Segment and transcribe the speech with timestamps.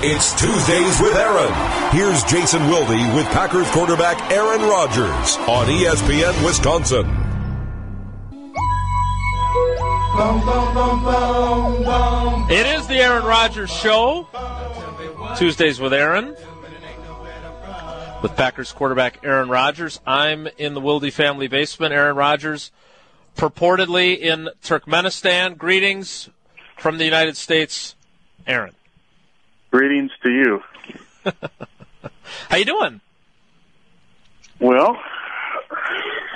[0.00, 1.52] It's Tuesdays with Aaron.
[1.90, 7.04] Here's Jason Wilde with Packers quarterback Aaron Rodgers on ESPN Wisconsin.
[12.48, 14.28] It is the Aaron Rodgers Show.
[15.36, 16.36] Tuesdays with Aaron.
[18.22, 20.00] With Packers quarterback Aaron Rodgers.
[20.06, 21.92] I'm in the Wilde family basement.
[21.92, 22.70] Aaron Rodgers
[23.36, 25.58] purportedly in Turkmenistan.
[25.58, 26.28] Greetings
[26.76, 27.96] from the United States,
[28.46, 28.76] Aaron.
[29.78, 30.60] Greetings to you.
[32.48, 33.00] How you doing?
[34.58, 34.98] Well,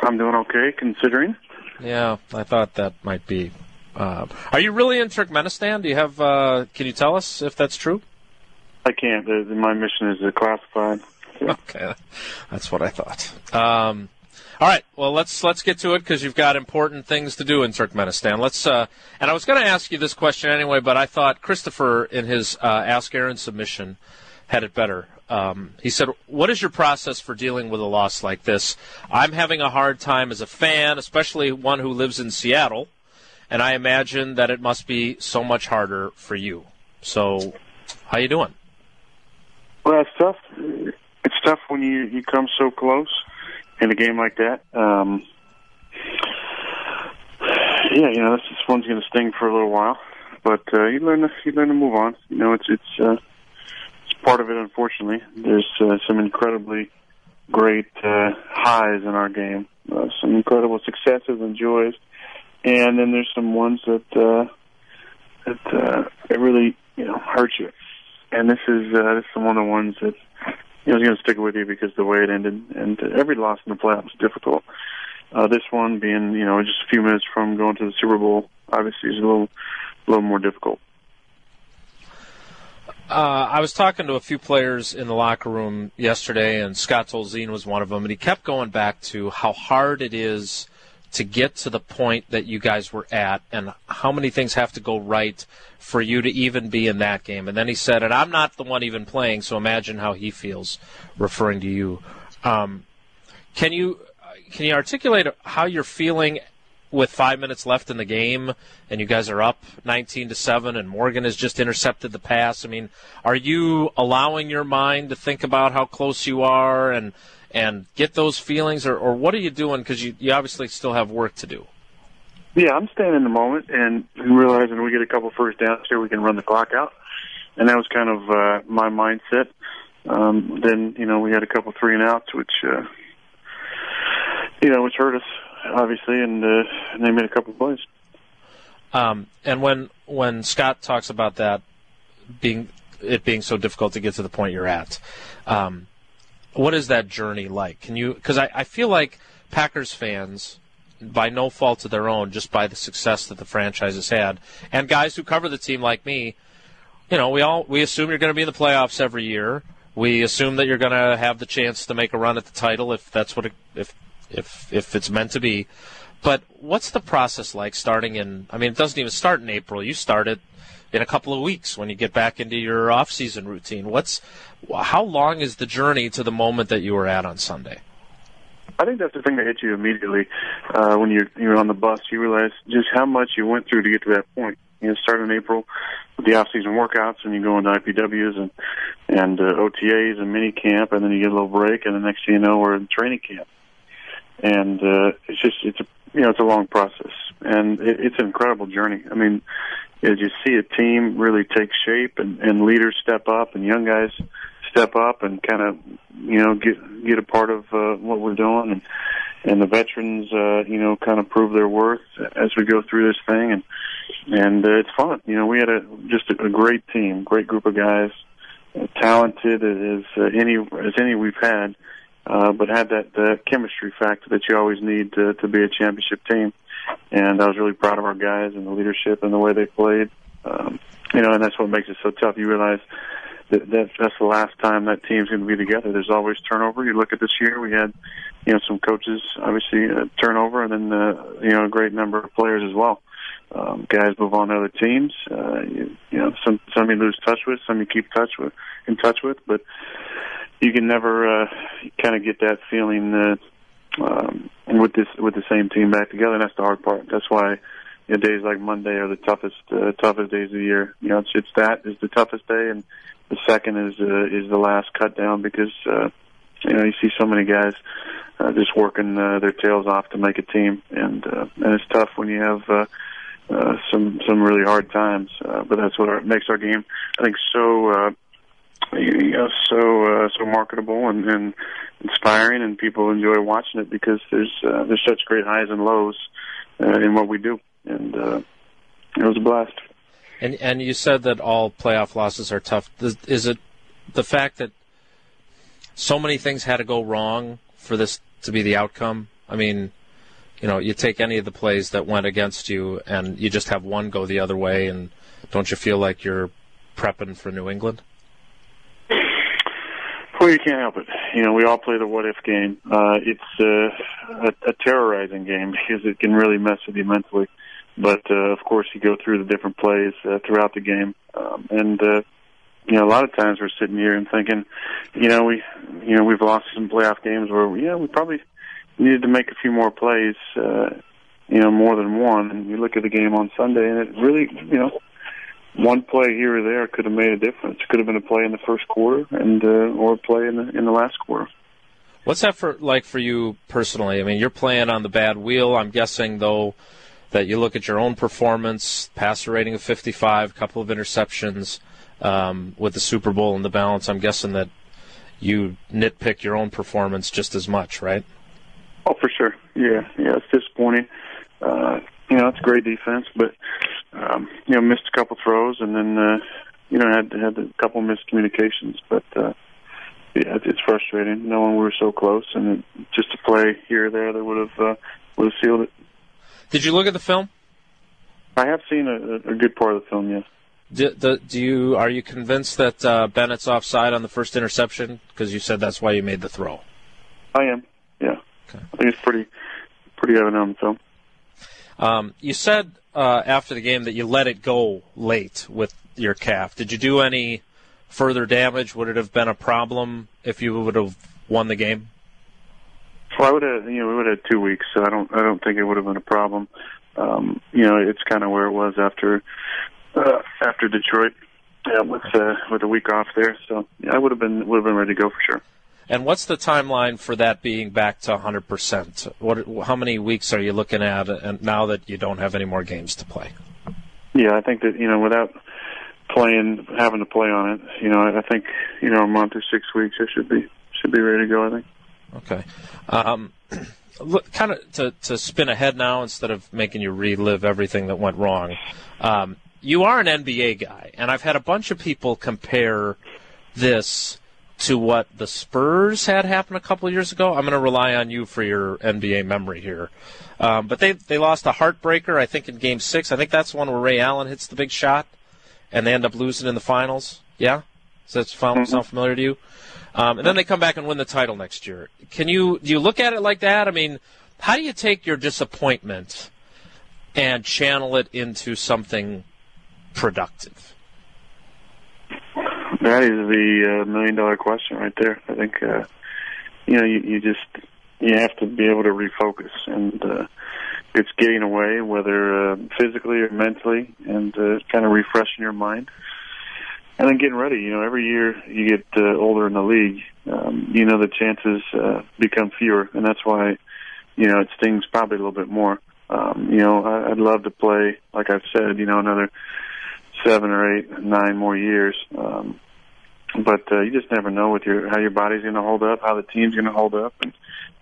[0.05, 1.35] I'm doing okay considering.
[1.81, 3.51] Yeah, I thought that might be.
[3.97, 5.83] Uh, are you really in Turkmenistan?
[5.83, 6.21] Do you have?
[6.21, 8.01] Uh, can you tell us if that's true?
[8.87, 9.27] I can't.
[9.49, 11.01] My mission is classified.
[11.43, 11.95] Okay,
[12.53, 13.33] that's what I thought.
[13.53, 14.09] Um,
[14.63, 17.65] all right, well let's let's get to it because you've got important things to do
[17.65, 18.39] in Turkmenistan.
[18.39, 18.65] Let's.
[18.65, 18.87] Uh,
[19.19, 22.27] and I was going to ask you this question anyway, but I thought Christopher in
[22.27, 23.97] his uh, Ask Aaron submission
[24.47, 25.09] had it better.
[25.29, 28.77] Um, he said, "What is your process for dealing with a loss like this?
[29.11, 32.87] I'm having a hard time as a fan, especially one who lives in Seattle,
[33.51, 36.67] and I imagine that it must be so much harder for you.
[37.01, 37.55] So,
[38.05, 38.55] how are you doing?"
[39.85, 40.37] Well, it's tough.
[41.25, 43.09] It's tough when you you come so close
[43.83, 44.63] in a game like that.
[44.73, 45.25] Um,
[47.91, 49.99] yeah, you know, this, one's going to sting for a little while,
[50.45, 52.17] but uh, you learn to you learn to move on.
[52.29, 53.17] You know, it's it's uh,
[54.05, 54.57] it's part of it.
[54.57, 56.91] Unfortunately, there's uh, some incredibly
[57.51, 61.95] great uh, highs in our game, uh, some incredible successes and joys,
[62.65, 64.47] and then there's some ones that uh,
[65.45, 67.71] that uh, really you know hurt you.
[68.31, 70.15] And this is uh, this is one of the ones that
[70.85, 73.37] you know, is going to stick with you because the way it ended, and every
[73.37, 74.65] loss in the playoffs is difficult.
[75.33, 78.19] Uh, this one being, you know, just a few minutes from going to the Super
[78.19, 79.49] Bowl, obviously is a little,
[80.07, 80.79] a little more difficult.
[83.09, 87.09] Uh, I was talking to a few players in the locker room yesterday, and Scott
[87.09, 90.67] Tolzien was one of them, and he kept going back to how hard it is
[91.13, 94.73] to get to the point that you guys were at, and how many things have
[94.73, 95.45] to go right
[95.79, 97.49] for you to even be in that game.
[97.49, 100.31] And then he said, and I'm not the one even playing, so imagine how he
[100.31, 100.79] feels,
[101.19, 102.03] referring to you.
[102.45, 102.85] Um,
[103.55, 104.01] can you
[104.51, 106.39] can you articulate how you're feeling
[106.91, 108.53] with five minutes left in the game,
[108.91, 112.65] and you guys are up 19 to seven, and Morgan has just intercepted the pass?
[112.65, 112.91] I mean,
[113.25, 117.13] are you allowing your mind to think about how close you are and
[117.53, 119.81] and get those feelings, or, or what are you doing?
[119.81, 121.67] Because you, you obviously still have work to do.
[122.55, 126.01] Yeah, I'm staying in the moment and realizing we get a couple first downs here,
[126.01, 126.93] we can run the clock out,
[127.57, 129.49] and that was kind of uh, my mindset.
[130.07, 132.83] Um, then you know we had a couple three and outs, which uh,
[134.61, 135.23] you know which hurt us
[135.65, 136.63] obviously, and, uh,
[136.93, 137.79] and they made a couple plays.
[138.93, 141.63] Um, and when when Scott talks about that
[142.41, 142.69] being
[143.01, 144.99] it being so difficult to get to the point you're at,
[145.47, 145.87] um,
[146.55, 147.81] what is that journey like?
[147.81, 148.15] Can you?
[148.15, 149.19] Because I, I feel like
[149.51, 150.59] Packers fans
[151.01, 154.39] by no fault of their own, just by the success that the franchise has had.
[154.71, 156.37] And guys who cover the team like me,
[157.11, 159.63] you know, we all we assume you're going to be in the playoffs every year.
[159.95, 162.53] We assume that you're going to have the chance to make a run at the
[162.53, 163.95] title if that's what it, if
[164.31, 165.67] if if it's meant to be.
[166.23, 168.47] But what's the process like starting in?
[168.51, 169.83] I mean, it doesn't even start in April.
[169.83, 170.41] You start it
[170.93, 173.87] in a couple of weeks when you get back into your off-season routine.
[173.87, 174.21] What's
[174.73, 177.81] how long is the journey to the moment that you were at on Sunday?
[178.79, 180.29] I think that's the thing that hits you immediately
[180.73, 182.01] uh, when you're you're on the bus.
[182.11, 184.59] You realize just how much you went through to get to that point.
[184.81, 185.67] You know, start in April
[186.17, 188.51] with the off-season workouts, and you go into IPWs and
[189.09, 192.01] and uh, OTAs and mini camp, and then you get a little break, and the
[192.01, 193.49] next thing you know, we're in training camp.
[194.43, 198.17] And uh, it's just it's a you know it's a long process, and it, it's
[198.19, 199.03] an incredible journey.
[199.11, 199.43] I mean,
[200.03, 203.85] as you see a team really take shape, and, and leaders step up, and young
[203.85, 204.11] guys
[204.71, 205.79] step up and kind of
[206.17, 208.73] you know get get a part of uh, what we're doing.
[208.73, 208.83] And
[209.45, 212.01] and the veterans uh you know kind of prove their worth
[212.37, 213.53] as we go through this thing.
[213.53, 213.63] And
[214.27, 215.21] and uh, it's fun.
[215.27, 218.11] You know we had a just a, a great team great group of guys
[218.79, 221.77] uh, talented as uh, any as any we've had
[222.27, 225.69] uh but had that uh, chemistry factor that you always need to to be a
[225.69, 226.53] championship team
[227.11, 229.67] and I was really proud of our guys and the leadership and the way they
[229.67, 230.11] played
[230.45, 230.79] um
[231.15, 232.81] you know and that's what makes it so tough you realize
[233.53, 235.93] that, that that's the last time that team's going to be together.
[235.93, 236.85] There's always turnover.
[236.85, 237.93] You look at this year, we had
[238.47, 242.19] you know some coaches obviously uh, turnover, and then uh, you know a great number
[242.19, 243.03] of players as well.
[243.55, 245.13] Um, guys move on to other teams.
[245.31, 248.55] Uh, you, you know, some some you lose touch with, some you keep touch with,
[248.87, 249.61] in touch with, but
[250.63, 251.47] you can never uh,
[252.01, 253.37] kind of get that feeling uh,
[254.03, 256.35] um, with this with the same team back together.
[256.35, 257.07] And that's the hard part.
[257.11, 257.59] That's why
[258.07, 260.95] you know, days like Monday are the toughest uh, toughest days of the year.
[261.01, 262.85] You know, it's it's that is the toughest day, and
[263.29, 266.11] the second is uh, is the last cut down because uh,
[266.65, 267.75] you know you see so many guys
[268.39, 271.85] uh, just working uh, their tails off to make a team, and uh, and it's
[271.93, 272.63] tough when you have.
[272.69, 272.87] Uh,
[273.51, 276.85] uh, some some really hard times, uh, but that's what our, makes our game,
[277.19, 278.11] I think, so uh,
[278.93, 281.55] know, so uh, so marketable and, and
[282.01, 286.17] inspiring, and people enjoy watching it because there's uh, there's such great highs and lows
[286.81, 288.41] uh, in what we do, and uh,
[289.17, 289.73] it was a blast.
[290.41, 292.91] And and you said that all playoff losses are tough.
[293.01, 293.59] Is it
[294.13, 294.73] the fact that
[295.95, 299.29] so many things had to go wrong for this to be the outcome?
[299.49, 299.93] I mean,
[300.61, 303.69] you know, you take any of the plays that went against you, and you just
[303.69, 305.11] have one go the other way, and
[305.51, 306.51] don't you feel like you're
[306.97, 308.03] prepping for New England?
[310.43, 311.07] Well, you can't help it.
[311.37, 312.77] You know, we all play the what if game.
[312.91, 317.47] Uh, it's uh, a, a terrorizing game because it can really mess with you mentally.
[317.97, 321.69] But uh, of course, you go through the different plays uh, throughout the game, um,
[321.71, 322.23] and uh,
[322.89, 324.65] you know, a lot of times we're sitting here and thinking,
[325.15, 325.63] you know, we,
[326.05, 328.43] you know, we've lost some playoff games where, yeah, we probably
[328.99, 330.91] needed to make a few more plays, uh,
[331.47, 332.51] you know, more than one.
[332.51, 334.99] And you look at the game on Sunday, and it really, you know,
[335.77, 337.79] one play here or there could have made a difference.
[337.81, 340.47] It could have been a play in the first quarter, and uh, or a play
[340.47, 341.49] in the in the last quarter.
[342.25, 344.21] What's that for like for you personally?
[344.21, 345.75] I mean, you're playing on the bad wheel.
[345.75, 346.75] I'm guessing though
[347.31, 351.81] that you look at your own performance, passer rating of 55, couple of interceptions
[352.21, 354.09] um, with the Super Bowl in the balance.
[354.09, 354.69] I'm guessing that
[355.41, 358.25] you nitpick your own performance just as much, right?
[359.07, 359.57] Oh, for sure.
[359.75, 360.37] Yeah, yeah.
[360.37, 361.09] It's disappointing.
[361.61, 363.55] Uh, you know, it's great defense, but
[364.13, 366.39] um, you know, missed a couple throws, and then uh,
[366.91, 368.97] you know had had a couple miscommunications.
[369.09, 369.53] But uh,
[370.35, 372.83] yeah, it's frustrating knowing we were so close, and
[373.15, 374.95] just a play here or there that would have uh,
[375.37, 375.93] would have sealed it.
[376.71, 377.49] Did you look at the film?
[378.57, 380.31] I have seen a, a good part of the film.
[380.31, 380.45] Yes.
[380.93, 385.21] Do, do, do you are you convinced that uh, Bennett's offside on the first interception?
[385.29, 386.81] Because you said that's why you made the throw.
[387.55, 387.83] I am.
[388.21, 388.37] Yeah.
[388.69, 388.85] Okay.
[388.93, 389.47] I think it's pretty
[390.17, 390.99] pretty evident on the film.
[391.99, 396.35] Um, you said uh, after the game that you let it go late with your
[396.35, 396.75] calf.
[396.75, 397.63] Did you do any
[398.09, 398.95] further damage?
[398.95, 401.17] Would it have been a problem if you would have
[401.49, 402.09] won the game?
[403.39, 403.85] Well, I would have.
[403.85, 405.35] You know, we would have had two weeks, so I don't.
[405.35, 406.69] I don't think it would have been a problem.
[407.17, 409.43] Um, you know, it's kind of where it was after
[410.15, 411.33] uh, after Detroit.
[411.87, 414.77] Yeah, with uh, with a week off there, so yeah, I would have been would
[414.77, 415.63] have been ready to go for sure.
[416.09, 419.33] And what's the timeline for that being back to 100%?
[419.39, 422.65] What, how many weeks are you looking at and now that you don't have any
[422.65, 423.53] more games to play?
[424.35, 425.53] Yeah, I think that, you know, without
[426.31, 428.65] playing, having to play on it, you know, I think,
[429.01, 430.67] you know, a month or six weeks, I should be,
[431.01, 431.87] should be ready to go, I think.
[432.37, 432.65] Okay.
[433.09, 433.53] Um,
[434.21, 438.17] look, kind of to, to spin ahead now instead of making you relive everything that
[438.17, 438.77] went wrong.
[439.21, 443.17] Um, you are an NBA guy, and I've had a bunch of people compare
[443.75, 444.39] this
[444.83, 447.55] to what the Spurs had happen a couple of years ago.
[447.55, 450.11] I'm going to rely on you for your NBA memory here.
[450.59, 453.31] Um, but they they lost a heartbreaker, I think, in Game Six.
[453.31, 455.27] I think that's the one where Ray Allen hits the big shot,
[455.91, 457.41] and they end up losing in the finals.
[457.59, 457.83] Yeah,
[458.27, 459.01] does that sound mm-hmm.
[459.01, 459.57] familiar to you?
[460.15, 462.11] Um, and then they come back and win the title next year.
[462.31, 463.89] Can you do you look at it like that?
[463.89, 464.19] I mean,
[464.61, 466.51] how do you take your disappointment
[467.35, 469.45] and channel it into something
[470.13, 470.95] productive?
[473.03, 475.43] That is the uh, million dollar question right there.
[475.49, 476.05] I think uh,
[476.87, 477.87] you know you, you just
[478.21, 480.47] you have to be able to refocus, and uh,
[481.13, 486.13] it's getting away, whether uh, physically or mentally, and uh, kind of refreshing your mind,
[487.19, 487.81] and then getting ready.
[487.81, 491.27] You know, every year you get uh, older in the league, um, you know the
[491.27, 493.79] chances uh, become fewer, and that's why
[494.37, 495.99] you know it stings probably a little bit more.
[496.31, 499.51] Um, you know, I, I'd love to play, like I've said, you know, another
[500.47, 502.15] seven or eight, nine more years.
[502.39, 502.79] Um,
[503.59, 506.21] but uh, you just never know with your how your body's going to hold up,
[506.23, 507.53] how the team's going to hold up, and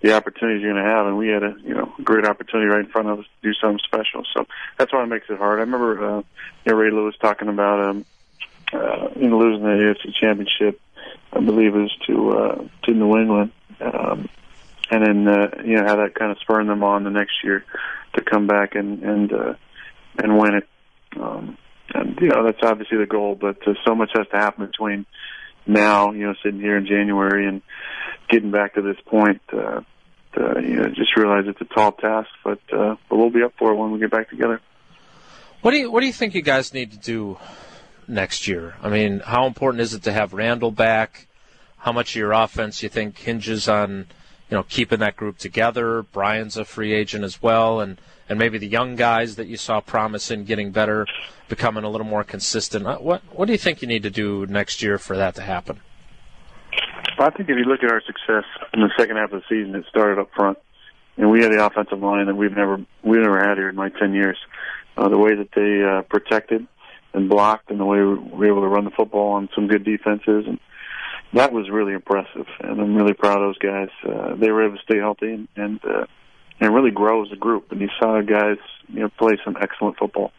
[0.01, 1.07] the opportunities you're going to have.
[1.07, 3.55] And we had a you know great opportunity right in front of us to do
[3.55, 4.25] something special.
[4.35, 4.47] So
[4.79, 5.59] that's why it makes it hard.
[5.59, 6.23] I remember uh,
[6.65, 8.05] you know, Ray Lewis talking about um,
[8.73, 10.81] uh, you know losing the AFC Championship.
[11.33, 14.29] I believe it was to uh, to New England, um,
[14.91, 17.65] and then uh, you know how that kind of spurred them on the next year
[18.15, 19.55] to come back and and uh,
[20.19, 20.69] and win it.
[21.17, 21.57] Um,
[21.95, 25.07] and you know that's obviously the goal, but uh, so much has to happen between
[25.67, 27.63] now, you know, sitting here in January and
[28.29, 29.81] getting back to this point, uh,
[30.35, 33.53] to, you know, just realize it's a tall task, but uh, but we'll be up
[33.59, 34.61] for it when we get back together.
[35.63, 37.39] What do you What do you think you guys need to do
[38.07, 38.75] next year?
[38.83, 41.27] I mean, how important is it to have Randall back?
[41.79, 44.07] How much of your offense you think hinges on,
[44.51, 46.03] you know, keeping that group together.
[46.03, 49.81] Brian's a free agent as well, and and maybe the young guys that you saw
[49.81, 51.07] promise in getting better,
[51.49, 52.87] becoming a little more consistent.
[52.87, 55.43] Uh, what what do you think you need to do next year for that to
[55.43, 55.81] happen?
[57.19, 59.75] I think if you look at our success in the second half of the season,
[59.75, 60.59] it started up front,
[61.17, 63.89] and we had the offensive line that we've never we've never had here in my
[63.89, 64.39] ten years.
[64.97, 66.67] Uh, the way that they uh, protected
[67.15, 69.85] and blocked, and the way we were able to run the football on some good
[69.85, 70.59] defenses, and
[71.33, 72.47] that was really impressive.
[72.61, 73.89] And I'm really proud of those guys.
[74.05, 76.07] Uh, they were able to stay healthy and and, uh,
[76.61, 77.73] and really grow as a group.
[77.73, 78.59] And you saw guys
[78.89, 80.33] you know play some excellent football.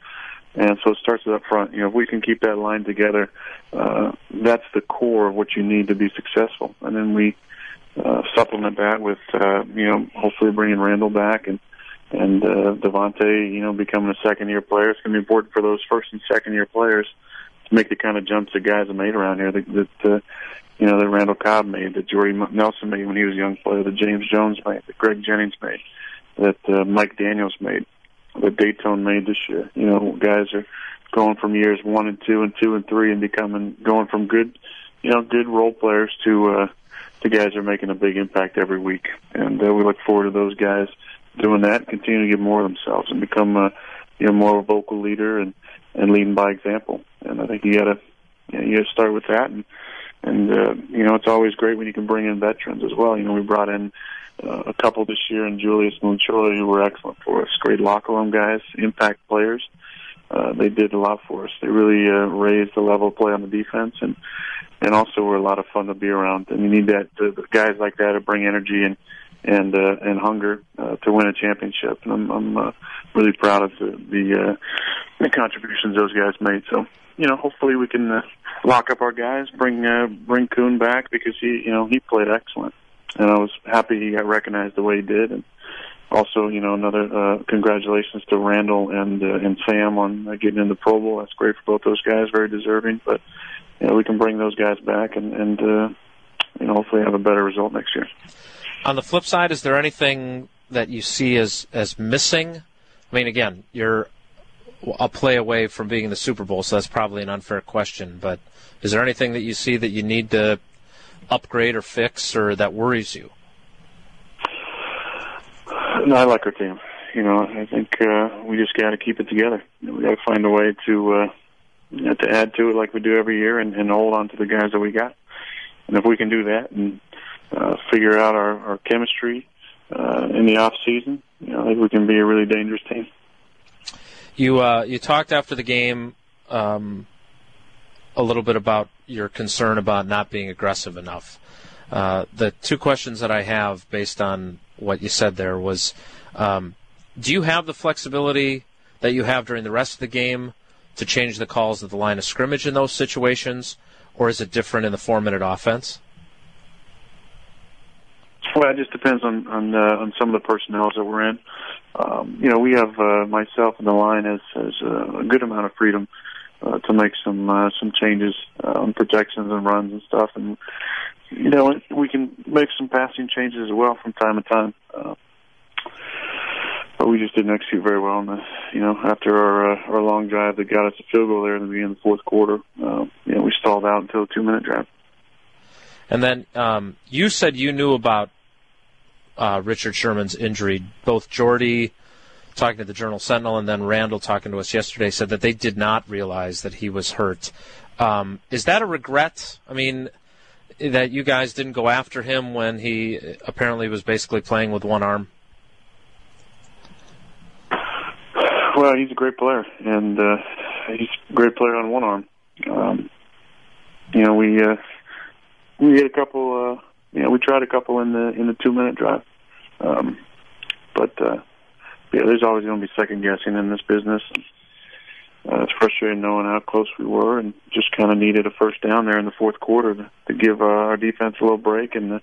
[0.54, 1.72] And so it starts up front.
[1.74, 3.30] You know, if we can keep that line together,
[3.72, 4.12] uh,
[4.44, 6.76] that's the core of what you need to be successful.
[6.82, 7.38] And then we
[7.96, 11.60] uh, supplement that with, uh, you know, hopefully bringing Randall back and
[12.12, 14.90] and uh, Davante, you know, becoming a second year player.
[14.90, 17.08] It's going to be important for those first and second year players
[17.72, 20.20] make the kind of jumps that guys have made around here that, that uh,
[20.78, 23.56] you know, that Randall Cobb made, that Jordy Nelson made when he was a young
[23.58, 25.80] player, that James Jones made, that Greg Jennings made,
[26.38, 27.86] that uh, Mike Daniels made
[28.36, 29.70] that Datone made this year.
[29.76, 30.66] You know, guys are
[31.12, 34.58] going from years one and two and two and three and becoming going from good,
[35.02, 36.68] you know, good role players to uh,
[37.22, 39.10] to guys are making a big impact every week.
[39.34, 40.88] And uh, we look forward to those guys
[41.38, 43.72] doing that, continue to give more of themselves and become a
[44.20, 45.54] you know more of a vocal leader and
[45.94, 47.02] and leading by example.
[47.22, 48.00] And I think you gotta
[48.52, 49.66] you, know, you gotta start with that and
[50.24, 53.18] and uh, you know it's always great when you can bring in veterans as well.
[53.18, 53.92] You know we brought in
[54.44, 57.50] uh, a couple this year, and Julius Munchola, who were excellent for us.
[57.60, 59.68] Great locker room guys, impact players.
[60.30, 61.52] Uh, they did a lot for us.
[61.62, 64.16] They really uh, raised the level of play on the defense, and
[64.82, 66.48] and also were a lot of fun to be around.
[66.50, 68.98] And you need that the, the guys like that to bring energy and
[69.44, 72.00] and uh, and hunger uh, to win a championship.
[72.04, 72.72] And I'm, I'm uh,
[73.16, 74.56] really proud of the the, uh,
[75.20, 76.64] the contributions those guys made.
[76.70, 76.86] So
[77.18, 78.22] you know, hopefully we can uh,
[78.64, 82.28] lock up our guys, bring uh, bring Kuhn back because he you know he played
[82.28, 82.74] excellent
[83.18, 85.32] and I was happy he got recognized the way he did.
[85.32, 85.44] And
[86.12, 90.60] also, you know, another uh, congratulations to Randall and uh, and Sam on uh, getting
[90.60, 91.20] in the Pro Bowl.
[91.20, 93.02] That's great for both those guys, very deserving.
[93.06, 93.22] But
[93.80, 95.90] you know, we can bring those guys back and and uh,
[96.60, 98.08] you know hopefully have a better result next year.
[98.84, 102.64] On the flip side, is there anything that you see as as missing?
[103.12, 104.08] I mean, again, you're
[105.00, 108.18] a play away from being in the Super Bowl, so that's probably an unfair question.
[108.20, 108.40] But
[108.82, 110.60] is there anything that you see that you need to
[111.30, 113.30] upgrade or fix or that worries you?
[116.06, 116.80] No, I like our team.
[117.14, 119.62] You know, I think uh, we just got to keep it together.
[119.84, 121.28] We got to find a way to uh,
[121.92, 124.30] you know, to add to it like we do every year, and, and hold on
[124.30, 125.16] to the guys that we got.
[125.88, 127.02] And if we can do that and
[127.52, 129.48] uh, figure out our, our chemistry
[129.92, 132.82] uh, in the off season, you know, I think we can be a really dangerous
[132.90, 133.08] team.
[134.36, 136.16] You uh, you talked after the game
[136.50, 137.08] um,
[138.16, 141.40] a little bit about your concern about not being aggressive enough.
[141.92, 145.94] Uh, the two questions that I have based on what you said there was
[146.36, 146.76] um,
[147.20, 148.64] do you have the flexibility
[149.02, 150.54] that you have during the rest of the game
[150.96, 153.78] to change the calls of the line of scrimmage in those situations,
[154.16, 156.00] or is it different in the four minute offense?
[158.56, 161.40] Well, it just depends on on, uh, on some of the personnel that we're in.
[161.96, 165.66] Um, you know, we have uh, myself and the line has, has a good amount
[165.66, 166.08] of freedom
[166.62, 170.58] uh, to make some uh, some changes uh, on protections and runs and stuff, and
[171.30, 174.74] you know we can make some passing changes as well from time to time.
[174.94, 175.16] Uh,
[176.98, 178.38] but we just didn't execute very well in the
[178.74, 181.56] you know after our uh, our long drive that got us a field goal there
[181.56, 182.60] in the beginning of the fourth quarter.
[182.82, 184.86] Uh, you know we stalled out until a two minute drive.
[186.10, 188.30] And then um, you said you knew about
[189.38, 190.84] uh, Richard Sherman's injury.
[191.06, 191.94] Both Jordy
[192.56, 195.54] talking to the Journal Sentinel, and then Randall talking to us yesterday said that they
[195.54, 197.52] did not realize that he was hurt.
[198.00, 199.60] Um, is that a regret?
[199.68, 200.10] I mean,
[200.80, 205.04] that you guys didn't go after him when he apparently was basically playing with one
[205.04, 205.28] arm?
[208.76, 210.38] Well, he's a great player, and uh,
[210.98, 212.28] he's a great player on one arm.
[212.70, 213.10] Um,
[214.14, 214.78] you know, we uh,
[215.80, 216.80] we had a couple.
[216.80, 219.24] Uh, you know, we tried a couple in the in the two minute drive,
[219.80, 220.18] um,
[220.96, 221.38] but uh,
[222.14, 224.22] yeah, there's always going to be second guessing in this business.
[225.50, 228.80] Uh, it's frustrating knowing how close we were, and just kind of needed a first
[228.82, 231.96] down there in the fourth quarter to, to give uh, our defense a little break
[231.96, 232.20] and uh,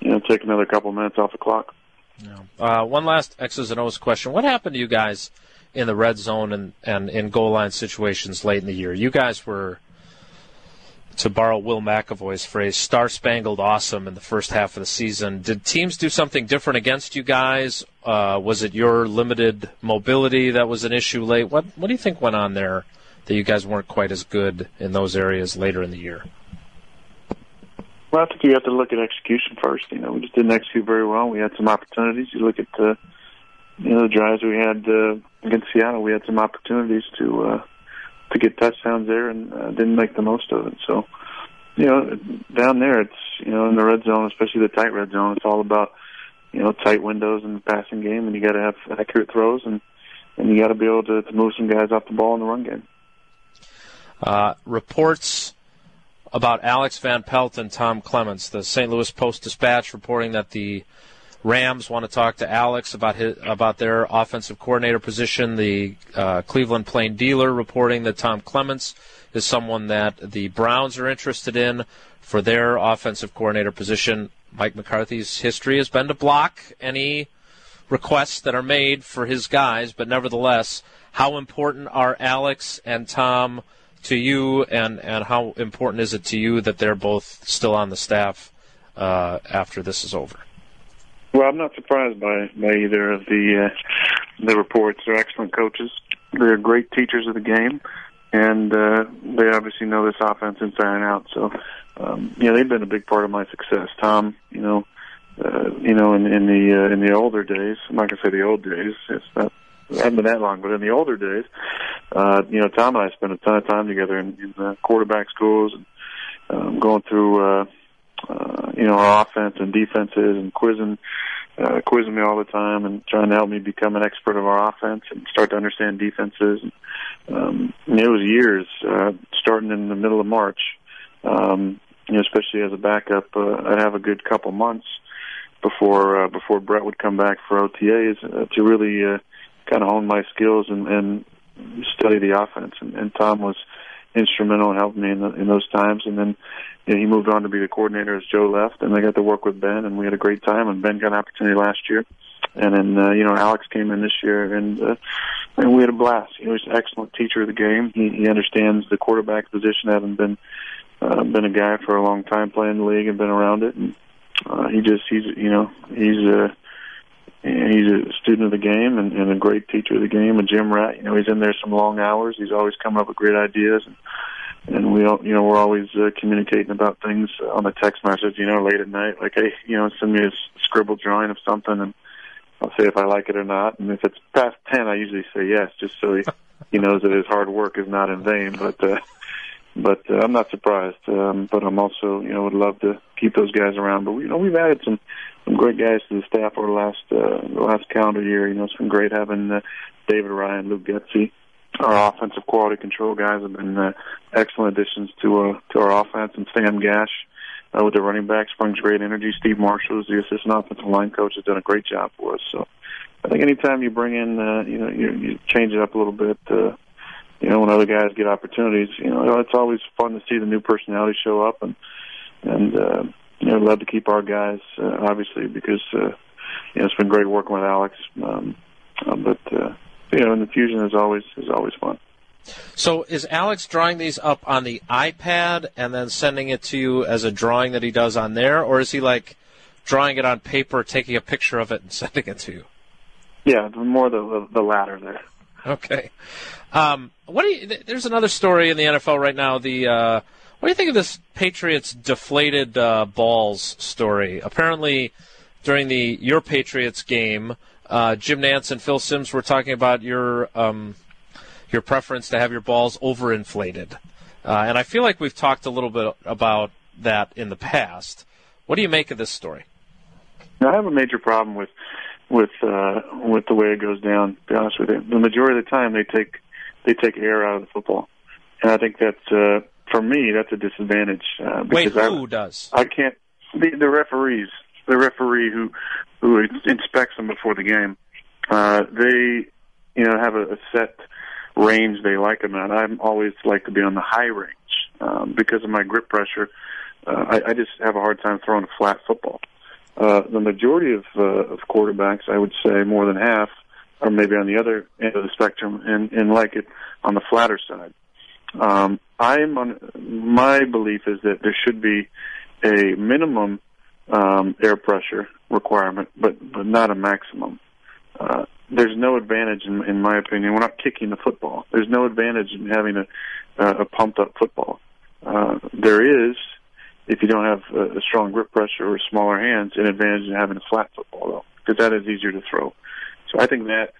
[0.00, 1.74] you know take another couple minutes off the clock.
[2.18, 2.38] Yeah.
[2.58, 5.30] Uh, one last X's and O's question: What happened to you guys
[5.74, 8.92] in the red zone and and in goal line situations late in the year?
[8.92, 9.78] You guys were
[11.16, 15.42] to borrow Will McAvoy's phrase, star spangled awesome in the first half of the season.
[15.42, 17.84] Did teams do something different against you guys?
[18.04, 21.50] Uh, was it your limited mobility that was an issue late?
[21.50, 22.84] What What do you think went on there
[23.24, 26.24] that you guys weren't quite as good in those areas later in the year?
[28.10, 29.84] Well, I think you have to look at execution first.
[29.90, 31.28] You know, we just didn't execute very well.
[31.28, 32.28] We had some opportunities.
[32.32, 32.96] You look at the,
[33.78, 36.02] you know, the drives we had uh, against Seattle.
[36.02, 37.62] We had some opportunities to uh,
[38.32, 40.74] to get touchdowns there and uh, didn't make the most of it.
[40.86, 41.04] So,
[41.76, 42.16] you know,
[42.54, 45.44] down there, it's you know, in the red zone, especially the tight red zone, it's
[45.44, 45.92] all about
[46.52, 49.62] you know tight windows in the passing game, and you got to have accurate throws
[49.64, 49.80] and
[50.36, 52.40] and you got to be able to, to move some guys off the ball in
[52.40, 52.82] the run game.
[54.22, 55.54] Uh, reports
[56.32, 58.48] about Alex Van Pelt and Tom Clements.
[58.48, 58.90] The St.
[58.90, 60.84] Louis Post Dispatch reporting that the
[61.46, 65.54] Rams want to talk to Alex about his, about their offensive coordinator position.
[65.54, 68.96] The uh, Cleveland Plain Dealer reporting that Tom Clements
[69.32, 71.84] is someone that the Browns are interested in
[72.20, 74.30] for their offensive coordinator position.
[74.52, 77.28] Mike McCarthy's history has been to block any
[77.88, 83.62] requests that are made for his guys, but nevertheless, how important are Alex and Tom
[84.02, 87.90] to you, and, and how important is it to you that they're both still on
[87.90, 88.52] the staff
[88.96, 90.40] uh, after this is over?
[91.36, 95.00] Well, I'm not surprised by, by either of the uh, the reports.
[95.04, 95.90] They're excellent coaches.
[96.32, 97.82] They're great teachers of the game,
[98.32, 101.26] and uh, they obviously know this offense inside and out.
[101.34, 101.50] So,
[101.98, 103.88] um, know, they've been a big part of my success.
[104.00, 104.86] Tom, you know,
[105.44, 108.30] uh, you know, in, in the uh, in the older days, I'm not gonna say
[108.30, 108.94] the old days.
[109.10, 109.52] It's not
[109.90, 111.44] it hasn't been that long, but in the older days,
[112.12, 114.76] uh, you know, Tom and I spent a ton of time together in, in the
[114.82, 115.86] quarterback schools and
[116.48, 117.64] um, going through, uh,
[118.28, 120.98] uh, you know, our offense and defenses and quizzing,
[121.58, 124.44] uh, quizzing me all the time and trying to help me become an expert of
[124.44, 126.60] our offense and start to understand defenses.
[127.28, 130.60] Um, it was years, uh, starting in the middle of March.
[131.24, 134.86] Um, you know, especially as a backup, uh, I'd have a good couple months
[135.62, 139.18] before uh, before Brett would come back for OTAs uh, to really uh,
[139.68, 141.24] kind of hone my skills and, and
[141.98, 142.74] study the offense.
[142.80, 143.56] And, and Tom was
[144.16, 146.04] instrumental in helping me in, the, in those times.
[146.06, 146.36] And then
[146.86, 149.14] you know, he moved on to be the coordinator as Joe left, and I got
[149.16, 150.68] to work with Ben, and we had a great time.
[150.68, 152.04] And Ben got an opportunity last year,
[152.54, 154.96] and then uh, you know Alex came in this year, and uh,
[155.56, 156.32] and we had a blast.
[156.38, 157.92] He was an excellent teacher of the game.
[157.94, 160.38] He, he understands the quarterback position, having been
[161.00, 163.74] uh, been a guy for a long time playing the league and been around it,
[163.74, 163.94] and
[164.46, 166.52] uh, he just he's you know he's
[167.44, 170.38] a he's a student of the game and, and a great teacher of the game.
[170.38, 172.36] A gym rat, you know, he's in there some long hours.
[172.38, 173.96] He's always coming up with great ideas, and
[174.68, 178.36] and we all, you know, we're always uh, communicating about things on the text message.
[178.36, 180.30] You know, late at night, like, hey, you know, send me a
[180.64, 181.94] scribbled drawing of something, and
[182.60, 183.78] I'll say if I like it or not.
[183.78, 186.24] And if it's past ten, I usually say yes, just so he
[186.72, 188.52] he knows that his hard work is not in vain.
[188.52, 189.00] But uh,
[189.76, 190.96] but uh, I'm not surprised.
[191.06, 194.04] Um, but I'm also, you know, would love to keep those guys around.
[194.04, 194.98] But you know, we've added some
[195.46, 198.48] some great guys to the staff over the last uh, the last calendar year.
[198.48, 199.60] You know, it's been great having uh,
[200.08, 201.32] David Ryan, Luke Getsy.
[201.78, 203.92] Our offensive quality control guys have been uh,
[204.34, 207.10] excellent additions to uh, to our offense, and Sam Gash
[207.72, 209.32] uh, with the running backs brings great energy.
[209.38, 212.40] Steve Marshall, is the assistant offensive line coach, has done a great job for us.
[212.50, 212.66] So,
[213.24, 215.98] I think anytime you bring in, uh, you know, you, you change it up a
[215.98, 216.38] little bit.
[216.50, 216.76] Uh,
[217.40, 220.46] you know, when other guys get opportunities, you know, it's always fun to see the
[220.46, 221.76] new personality show up, and
[222.42, 223.02] and uh,
[223.40, 225.98] you know, love to keep our guys, uh, obviously, because uh,
[226.74, 227.96] you know it's been great working with Alex.
[228.22, 228.56] Um,
[229.04, 229.74] uh, but uh,
[230.12, 231.98] you know, and the fusion is always is always fun.
[232.74, 237.04] So is Alex drawing these up on the iPad and then sending it to you
[237.04, 239.36] as a drawing that he does on there, or is he like
[239.84, 242.64] drawing it on paper, taking a picture of it, and sending it to you?
[243.44, 245.20] Yeah, more the the, the latter there.
[245.66, 246.10] Okay.
[246.72, 247.66] Um, what do you?
[247.66, 249.58] There's another story in the NFL right now.
[249.58, 250.20] The uh,
[250.60, 254.40] what do you think of this Patriots deflated uh, balls story?
[254.40, 255.12] Apparently,
[255.62, 257.56] during the your Patriots game,
[257.88, 260.94] uh, Jim Nantz and Phil Simms were talking about your um,
[261.70, 263.94] your preference to have your balls overinflated,
[264.44, 268.24] uh, and I feel like we've talked a little bit about that in the past.
[268.66, 269.64] What do you make of this story?
[270.60, 271.68] I have a major problem with
[272.28, 274.36] with uh, with the way it goes down.
[274.36, 276.36] To be honest with you, the majority of the time they take
[276.84, 278.08] they take air out of the football,
[278.62, 281.24] and I think that's uh, for me, that's a disadvantage.
[281.40, 282.70] Uh, Wait, who I, does?
[282.72, 283.14] I can't.
[283.54, 284.48] The, the referees,
[284.86, 285.70] the referee who
[286.20, 287.96] who inspects them before the game,
[288.50, 289.46] uh, they
[289.94, 290.96] you know have a, a set
[291.56, 292.70] range they like them at.
[292.70, 294.52] I'm always like to be on the high range
[295.00, 296.50] um, because of my grip pressure.
[297.06, 299.40] Uh, I, I just have a hard time throwing a flat football.
[299.96, 303.48] Uh, the majority of, uh, of quarterbacks, I would say more than half,
[304.02, 306.66] are maybe on the other end of the spectrum and, and like it
[307.02, 307.94] on the flatter side.
[308.60, 312.08] Um, I'm on my belief is that there should be
[312.62, 313.60] a minimum
[314.08, 317.58] um, air pressure requirement, but but not a maximum.
[318.18, 320.52] Uh, there's no advantage, in, in my opinion.
[320.52, 321.66] We're not kicking the football.
[321.72, 324.80] There's no advantage in having a, uh, a pumped up football.
[325.24, 326.36] Uh, there is
[327.08, 330.34] if you don't have a, a strong grip pressure or smaller hands, an advantage in
[330.34, 332.72] having a flat football though, because that is easier to throw.
[333.30, 333.92] So I think that